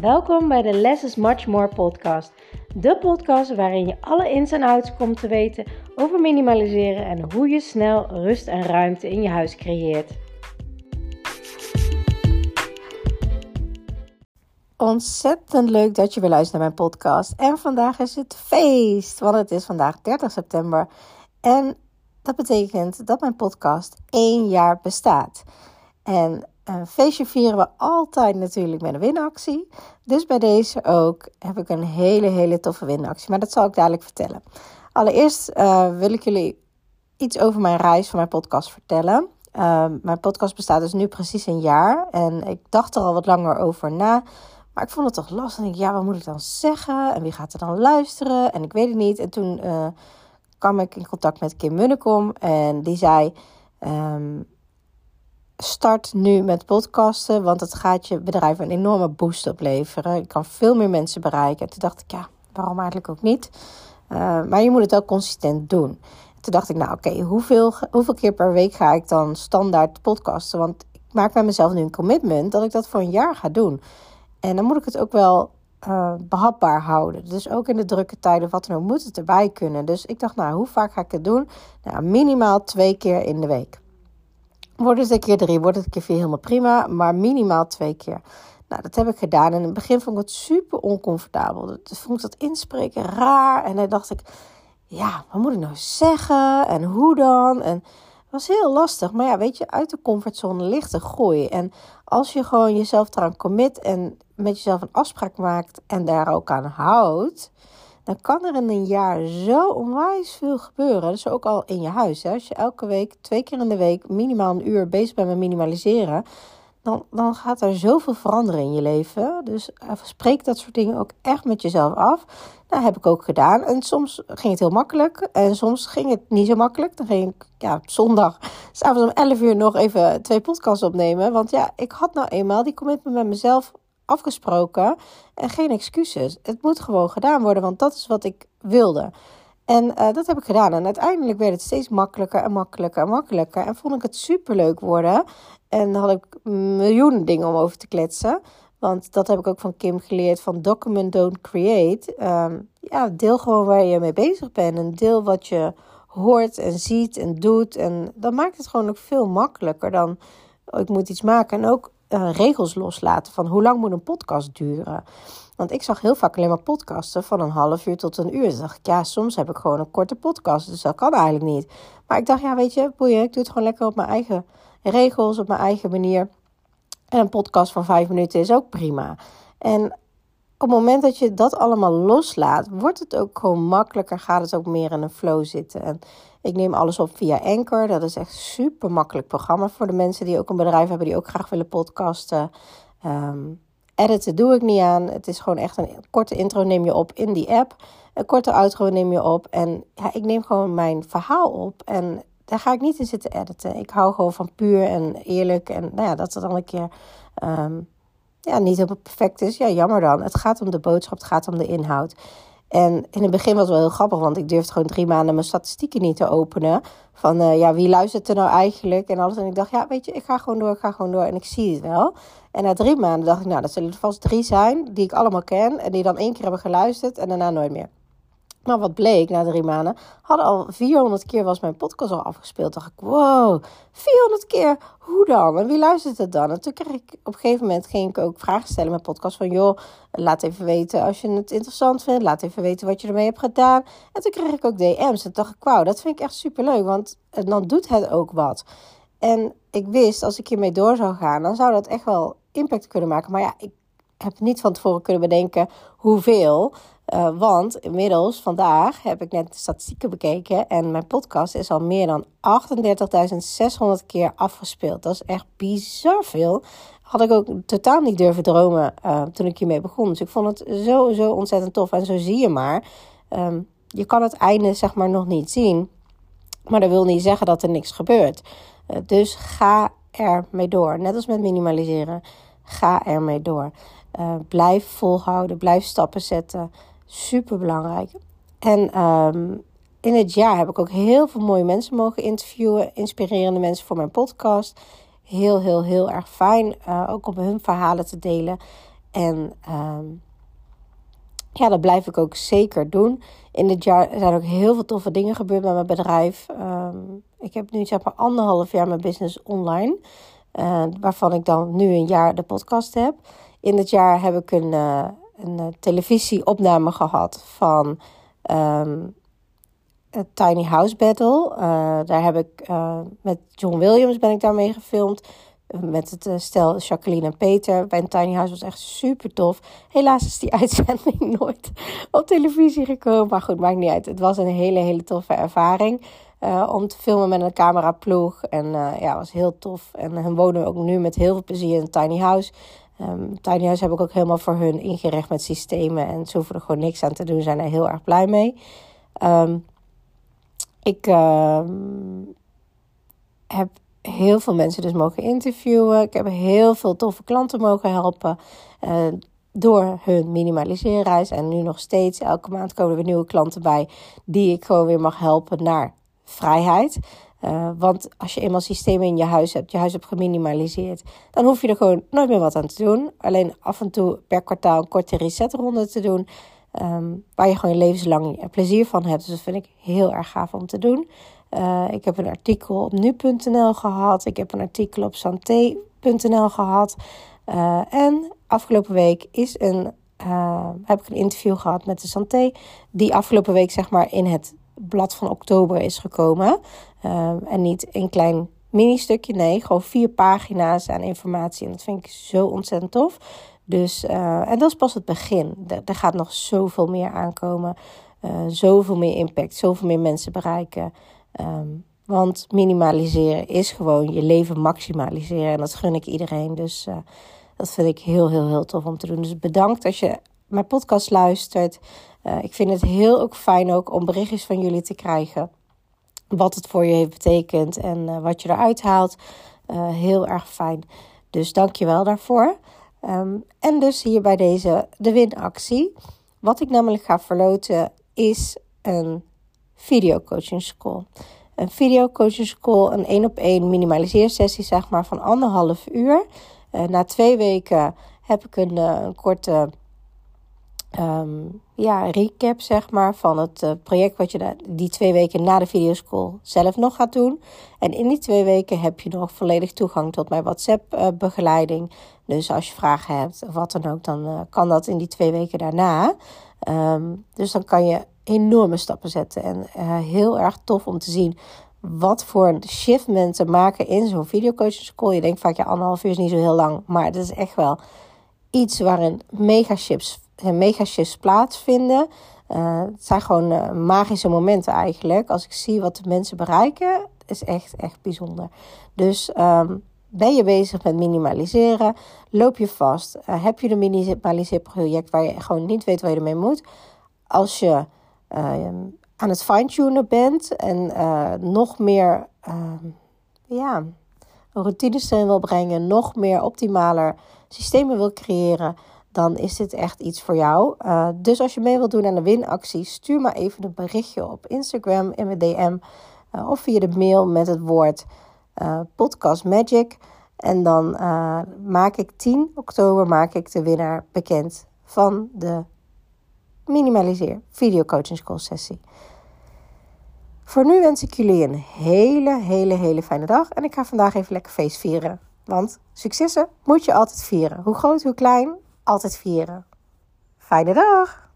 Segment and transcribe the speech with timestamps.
[0.00, 2.32] Welkom bij de Less is Much More podcast.
[2.74, 5.64] De podcast waarin je alle ins en outs komt te weten
[5.94, 10.10] over minimaliseren en hoe je snel rust en ruimte in je huis creëert.
[14.76, 17.32] Ontzettend leuk dat je weer luistert naar mijn podcast.
[17.36, 20.88] En vandaag is het feest, want het is vandaag 30 september.
[21.40, 21.76] En
[22.22, 25.42] dat betekent dat mijn podcast één jaar bestaat.
[26.02, 29.68] En een feestje vieren we altijd natuurlijk met een winactie.
[30.04, 33.30] Dus bij deze ook heb ik een hele, hele toffe winactie.
[33.30, 34.42] Maar dat zal ik dadelijk vertellen.
[34.92, 36.62] Allereerst uh, wil ik jullie
[37.16, 39.28] iets over mijn reis van mijn podcast vertellen.
[39.58, 42.08] Uh, mijn podcast bestaat dus nu precies een jaar.
[42.10, 44.22] En ik dacht er al wat langer over na.
[44.72, 45.64] Maar ik vond het toch lastig.
[45.64, 47.14] En ik, ja, wat moet ik dan zeggen?
[47.14, 48.52] En wie gaat er dan luisteren?
[48.52, 49.18] En ik weet het niet.
[49.18, 49.60] En toen
[50.58, 52.32] kwam ik in contact met Kim Munnekom.
[52.32, 53.32] En die zei...
[53.80, 54.54] Um,
[55.56, 60.14] start nu met podcasten, want het gaat je bedrijf een enorme boost opleveren.
[60.14, 61.66] Je kan veel meer mensen bereiken.
[61.66, 63.50] En toen dacht ik, ja, waarom eigenlijk ook niet?
[64.12, 66.00] Uh, maar je moet het ook consistent doen.
[66.40, 70.58] Toen dacht ik, nou oké, hoeveel, hoeveel keer per week ga ik dan standaard podcasten?
[70.58, 73.48] Want ik maak bij mezelf nu een commitment dat ik dat voor een jaar ga
[73.48, 73.80] doen.
[74.40, 75.50] En dan moet ik het ook wel
[75.88, 77.28] uh, behapbaar houden.
[77.28, 79.84] Dus ook in de drukke tijden, wat dan ook, moet het erbij kunnen.
[79.84, 81.48] Dus ik dacht, nou, hoe vaak ga ik het doen?
[81.82, 83.80] Nou, minimaal twee keer in de week.
[84.76, 86.86] Wordt het een keer drie, wordt het keer vier, helemaal prima.
[86.86, 88.20] Maar minimaal twee keer.
[88.68, 89.52] Nou, dat heb ik gedaan.
[89.52, 91.66] En in het begin vond ik het super oncomfortabel.
[91.66, 93.64] Toen vond ik dat inspreken raar.
[93.64, 94.20] En dan dacht ik,
[94.86, 96.66] ja, wat moet ik nou zeggen?
[96.68, 97.62] En hoe dan?
[97.62, 99.12] En het was heel lastig.
[99.12, 101.46] Maar ja, weet je, uit de comfortzone ligt een groei.
[101.46, 101.72] En
[102.04, 106.50] als je gewoon jezelf eraan commit en met jezelf een afspraak maakt en daar ook
[106.50, 107.50] aan houdt
[108.06, 111.10] dan kan er in een jaar zo onwijs veel gebeuren.
[111.10, 112.22] Dus ook al in je huis.
[112.22, 112.32] Hè.
[112.32, 115.36] Als je elke week, twee keer in de week, minimaal een uur bezig bent met
[115.36, 116.24] minimaliseren.
[116.82, 119.40] Dan, dan gaat er zoveel veranderen in je leven.
[119.44, 122.24] Dus uh, spreek dat soort dingen ook echt met jezelf af.
[122.66, 123.62] Dat heb ik ook gedaan.
[123.62, 125.28] En soms ging het heel makkelijk.
[125.32, 126.96] En soms ging het niet zo makkelijk.
[126.96, 128.38] Dan ging ik ja, op zondag,
[128.72, 131.32] s'avonds om 11 uur, nog even twee podcasts opnemen.
[131.32, 133.72] Want ja, ik had nou eenmaal die commitment met mezelf
[134.06, 134.96] afgesproken
[135.34, 136.38] en geen excuses.
[136.42, 139.12] Het moet gewoon gedaan worden, want dat is wat ik wilde.
[139.64, 140.72] En uh, dat heb ik gedaan.
[140.72, 143.66] En uiteindelijk werd het steeds makkelijker en makkelijker en makkelijker.
[143.66, 145.24] En vond ik het superleuk worden.
[145.68, 148.40] En had ik miljoenen dingen om over te kletsen.
[148.78, 152.14] Want dat heb ik ook van Kim geleerd van document don't create.
[152.18, 154.78] Um, ja, deel gewoon waar je mee bezig bent.
[154.78, 155.72] En deel wat je
[156.06, 157.76] hoort en ziet en doet.
[157.76, 160.18] En dan maakt het gewoon ook veel makkelijker dan
[160.66, 161.62] oh, ik moet iets maken.
[161.62, 165.04] En ook uh, regels loslaten van hoe lang moet een podcast duren.
[165.56, 168.42] Want ik zag heel vaak alleen maar podcasten van een half uur tot een uur.
[168.42, 170.70] Dus dacht ik, ja, soms heb ik gewoon een korte podcast.
[170.70, 171.72] Dus dat kan eigenlijk niet.
[172.06, 174.46] Maar ik dacht, ja, weet je, boeien, ik doe het gewoon lekker op mijn eigen
[174.82, 176.28] regels, op mijn eigen manier.
[177.08, 179.16] En een podcast van vijf minuten is ook prima.
[179.58, 179.98] En
[180.58, 184.18] op het moment dat je dat allemaal loslaat, wordt het ook gewoon makkelijker.
[184.18, 185.82] Gaat het ook meer in een flow zitten.
[185.82, 185.98] En
[186.42, 187.86] ik neem alles op via Anchor.
[187.86, 191.16] Dat is echt super makkelijk programma voor de mensen die ook een bedrijf hebben, die
[191.16, 192.50] ook graag willen podcasten.
[193.06, 193.60] Um,
[193.94, 195.02] editen doe ik niet aan.
[195.02, 197.76] Het is gewoon echt een korte intro neem je op in die app.
[198.14, 199.46] Een korte outro neem je op.
[199.46, 201.82] En ja, ik neem gewoon mijn verhaal op.
[201.84, 203.76] En daar ga ik niet in zitten editen.
[203.76, 205.68] Ik hou gewoon van puur en eerlijk.
[205.68, 206.88] En nou ja, dat het dan een keer
[207.44, 207.88] um,
[208.46, 209.56] ja, niet helemaal perfect is.
[209.56, 210.22] Ja, jammer dan.
[210.22, 212.14] Het gaat om de boodschap, het gaat om de inhoud.
[212.68, 215.34] En in het begin was het wel heel grappig, want ik durfde gewoon drie maanden
[215.34, 216.80] mijn statistieken niet te openen.
[217.12, 219.36] Van uh, ja, wie luistert er nou eigenlijk en alles.
[219.36, 221.34] En ik dacht, ja, weet je, ik ga gewoon door, ik ga gewoon door en
[221.34, 222.14] ik zie het wel.
[222.50, 225.12] En na drie maanden dacht ik, nou, dat zullen er vast drie zijn die ik
[225.12, 227.88] allemaal ken en die dan één keer hebben geluisterd en daarna nooit meer.
[228.66, 232.74] Maar wat bleek na drie maanden, hadden al 400 keer was mijn podcast al afgespeeld.
[232.74, 233.62] Dacht ik, wow,
[233.92, 235.58] 400 keer, hoe dan?
[235.58, 236.50] En wie luistert het dan?
[236.50, 239.36] En toen kreeg ik op een gegeven moment ging ik ook vragen stellen met podcast
[239.36, 239.78] van, joh,
[240.12, 242.22] laat even weten als je het interessant vindt.
[242.22, 243.82] Laat even weten wat je ermee hebt gedaan.
[244.12, 245.24] En toen kreeg ik ook DM's.
[245.24, 248.64] En dacht ik, wauw, dat vind ik echt superleuk, want dan doet het ook wat.
[249.18, 252.86] En ik wist, als ik hiermee door zou gaan, dan zou dat echt wel impact
[252.86, 253.32] kunnen maken.
[253.32, 253.70] Maar ja, ik
[254.18, 256.74] heb niet van tevoren kunnen bedenken hoeveel.
[257.14, 260.68] Uh, want inmiddels, vandaag, heb ik net de statistieken bekeken.
[260.68, 262.24] En mijn podcast is al meer dan
[264.00, 265.02] 38.600 keer afgespeeld.
[265.02, 266.62] Dat is echt bizar veel.
[267.02, 270.08] Had ik ook totaal niet durven dromen uh, toen ik hiermee begon.
[270.08, 271.92] Dus ik vond het zo, zo ontzettend tof.
[271.92, 272.84] En zo zie je maar.
[273.30, 275.90] Um, je kan het einde zeg maar nog niet zien.
[276.64, 278.42] Maar dat wil niet zeggen dat er niks gebeurt.
[278.88, 280.98] Uh, dus ga ermee door.
[280.98, 282.22] Net als met minimaliseren.
[282.62, 283.70] Ga ermee door.
[284.18, 285.56] Uh, blijf volhouden.
[285.56, 286.72] Blijf stappen zetten.
[287.04, 288.10] Super belangrijk.
[288.58, 289.62] En um,
[290.00, 292.94] in het jaar heb ik ook heel veel mooie mensen mogen interviewen.
[292.94, 294.80] Inspirerende mensen voor mijn podcast.
[295.22, 296.74] Heel, heel, heel erg fijn.
[296.88, 298.58] Uh, ook om hun verhalen te delen.
[299.10, 300.04] En ehm,
[301.52, 303.22] ja, dat blijf ik ook zeker doen.
[303.52, 306.46] In dit jaar zijn ook heel veel toffe dingen gebeurd met mijn bedrijf.
[306.48, 306.96] Ehm,
[307.38, 309.96] ik heb nu zeg maar anderhalf jaar mijn business online.
[310.54, 313.14] Uh, waarvan ik dan nu een jaar de podcast heb.
[313.66, 315.04] In dit jaar heb ik een, uh,
[315.36, 317.98] een uh, televisieopname gehad van
[320.10, 321.52] het Tiny House Battle.
[322.04, 322.68] daar heb ik
[323.20, 325.28] met John Williams ben ik daarmee gefilmd
[325.80, 329.60] met het stel Jacqueline en Peter bij een tiny house was echt super tof.
[329.88, 331.70] Helaas is die uitzending nooit
[332.10, 333.28] op televisie gekomen.
[333.28, 334.06] Maar goed, maakt niet uit.
[334.06, 336.02] Het was een hele, hele toffe ervaring.
[336.68, 338.42] Om te filmen met een cameraploeg.
[338.42, 339.90] En uh, ja, was heel tof.
[339.94, 342.52] En hun wonen ook nu met heel veel plezier in een tiny house.
[343.00, 346.06] Um, tiny house heb ik ook helemaal voor hun ingericht met systemen.
[346.06, 347.42] En ze hoeven er gewoon niks aan te doen.
[347.42, 348.60] Zijn er heel erg blij mee.
[349.22, 349.64] Um,
[350.82, 351.60] ik uh,
[353.46, 353.68] heb
[354.00, 356.02] heel veel mensen dus mogen interviewen.
[356.02, 358.38] Ik heb heel veel toffe klanten mogen helpen
[358.84, 359.06] uh,
[359.52, 361.30] door hun minimaliseerreis.
[361.30, 363.88] En nu nog steeds, elke maand komen er nieuwe klanten bij
[364.24, 365.94] die ik gewoon weer mag helpen naar
[366.24, 366.98] vrijheid.
[367.44, 371.44] Uh, want als je eenmaal systemen in je huis hebt, je huis hebt geminimaliseerd, dan
[371.44, 373.10] hoef je er gewoon nooit meer wat aan te doen.
[373.18, 376.28] Alleen af en toe per kwartaal een korte resetronde te doen.
[376.82, 379.20] Um, waar je gewoon je levenslang plezier van hebt.
[379.20, 381.08] Dus dat vind ik heel erg gaaf om te doen.
[381.50, 384.24] Uh, ik heb een artikel op nu.nl gehad.
[384.24, 386.96] Ik heb een artikel op santé.nl gehad.
[387.46, 389.92] Uh, en afgelopen week is een,
[390.84, 392.50] heb ik een interview gehad met de Santé.
[392.90, 396.58] Die afgelopen week zeg maar in het blad van oktober is gekomen.
[397.46, 399.60] en niet een klein mini-stukje, nee.
[399.60, 401.66] Gewoon vier pagina's aan informatie.
[401.66, 403.18] En dat vind ik zo ontzettend tof.
[403.64, 405.66] Dus, en dat is pas het begin.
[405.84, 407.76] Er, gaat nog zoveel meer aankomen.
[408.46, 410.92] zoveel meer impact, zoveel meer mensen bereiken.
[411.40, 415.52] Um, want minimaliseren is gewoon je leven maximaliseren.
[415.52, 416.54] En dat gun ik iedereen.
[416.54, 416.96] Dus uh,
[417.56, 419.22] dat vind ik heel, heel, heel tof om te doen.
[419.22, 421.78] Dus bedankt als je mijn podcast luistert.
[422.24, 425.50] Uh, ik vind het heel ook fijn ook om berichtjes van jullie te krijgen.
[426.28, 429.16] Wat het voor je heeft betekend en uh, wat je eruit haalt.
[429.92, 430.82] heel erg fijn.
[431.30, 432.56] Dus dank je wel daarvoor.
[433.02, 435.92] Um, en dus hier bij deze de winactie.
[436.38, 439.24] Wat ik namelijk ga verloten is een
[439.74, 441.04] video coaching school.
[441.54, 446.26] Een video coaching school, een één op één minimaliseersessie zeg maar van anderhalf uur.
[446.70, 449.70] Na twee weken heb ik een, een korte
[451.00, 455.42] um, ja, recap zeg maar van het uh, project wat je da- die twee weken
[455.42, 457.42] na de videoschool zelf nog gaat doen.
[457.78, 461.92] En in die twee weken heb je nog volledig toegang tot mijn WhatsApp begeleiding.
[462.24, 465.30] Dus als je vragen hebt of wat dan ook, dan kan dat in die twee
[465.30, 466.14] weken daarna.
[466.68, 469.42] Um, dus dan kan je enorme stappen zetten.
[469.42, 471.38] En uh, heel erg tof om te zien
[471.80, 475.10] wat voor een shift mensen maken in zo'n videocoaching school.
[475.10, 476.82] Je denkt vaak, ja, anderhalf uur is niet zo heel lang.
[476.86, 477.78] Maar het is echt wel
[478.50, 482.06] iets waarin mega shifts, eh, mega shifts plaatsvinden.
[482.50, 485.30] Uh, het zijn gewoon uh, magische momenten eigenlijk.
[485.30, 488.48] Als ik zie wat de mensen bereiken, is echt, echt bijzonder.
[488.94, 491.94] Dus um, ben je bezig met minimaliseren?
[492.30, 493.18] Loop je vast?
[493.24, 496.62] Heb je een minimaliseerproject waar je gewoon niet weet waar je ermee moet?
[497.26, 497.84] Als je
[498.36, 498.68] uh,
[499.16, 500.92] aan het fine-tunen bent en
[501.52, 502.54] nog meer uh,
[503.46, 503.84] ja,
[504.52, 507.14] routines wil brengen, nog meer optimaler
[507.48, 508.76] systemen wil creëren,
[509.16, 510.74] dan is dit echt iets voor jou.
[510.86, 514.30] Uh, dus als je mee wilt doen aan de winactie, stuur maar even een berichtje
[514.30, 515.76] op Instagram in mijn DM
[516.48, 518.06] of via de mail met het woord
[518.94, 519.96] Podcast Magic.
[520.36, 520.90] En dan
[521.64, 525.64] maak ik 10 oktober maak ik de winnaar bekend van de
[526.66, 528.80] minimaliseer video coaching school sessie.
[530.44, 533.48] Voor nu wens ik jullie een hele, hele, hele fijne dag.
[533.48, 535.20] En ik ga vandaag even lekker feest vieren.
[535.44, 537.62] Want successen moet je altijd vieren.
[537.62, 538.54] Hoe groot, hoe klein,
[538.86, 539.66] altijd vieren.
[540.38, 541.30] Fijne dag!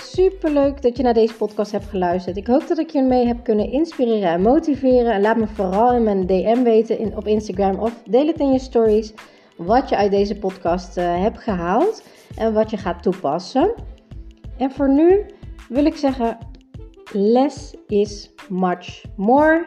[0.00, 2.36] Super leuk dat je naar deze podcast hebt geluisterd.
[2.36, 5.12] Ik hoop dat ik je mee heb kunnen inspireren en motiveren.
[5.12, 8.52] En laat me vooral in mijn DM weten in, op Instagram of deel het in
[8.52, 9.12] je stories
[9.56, 12.02] wat je uit deze podcast uh, hebt gehaald
[12.36, 13.74] en wat je gaat toepassen.
[14.56, 15.26] En voor nu
[15.68, 16.38] wil ik zeggen:
[17.12, 19.66] less is much more.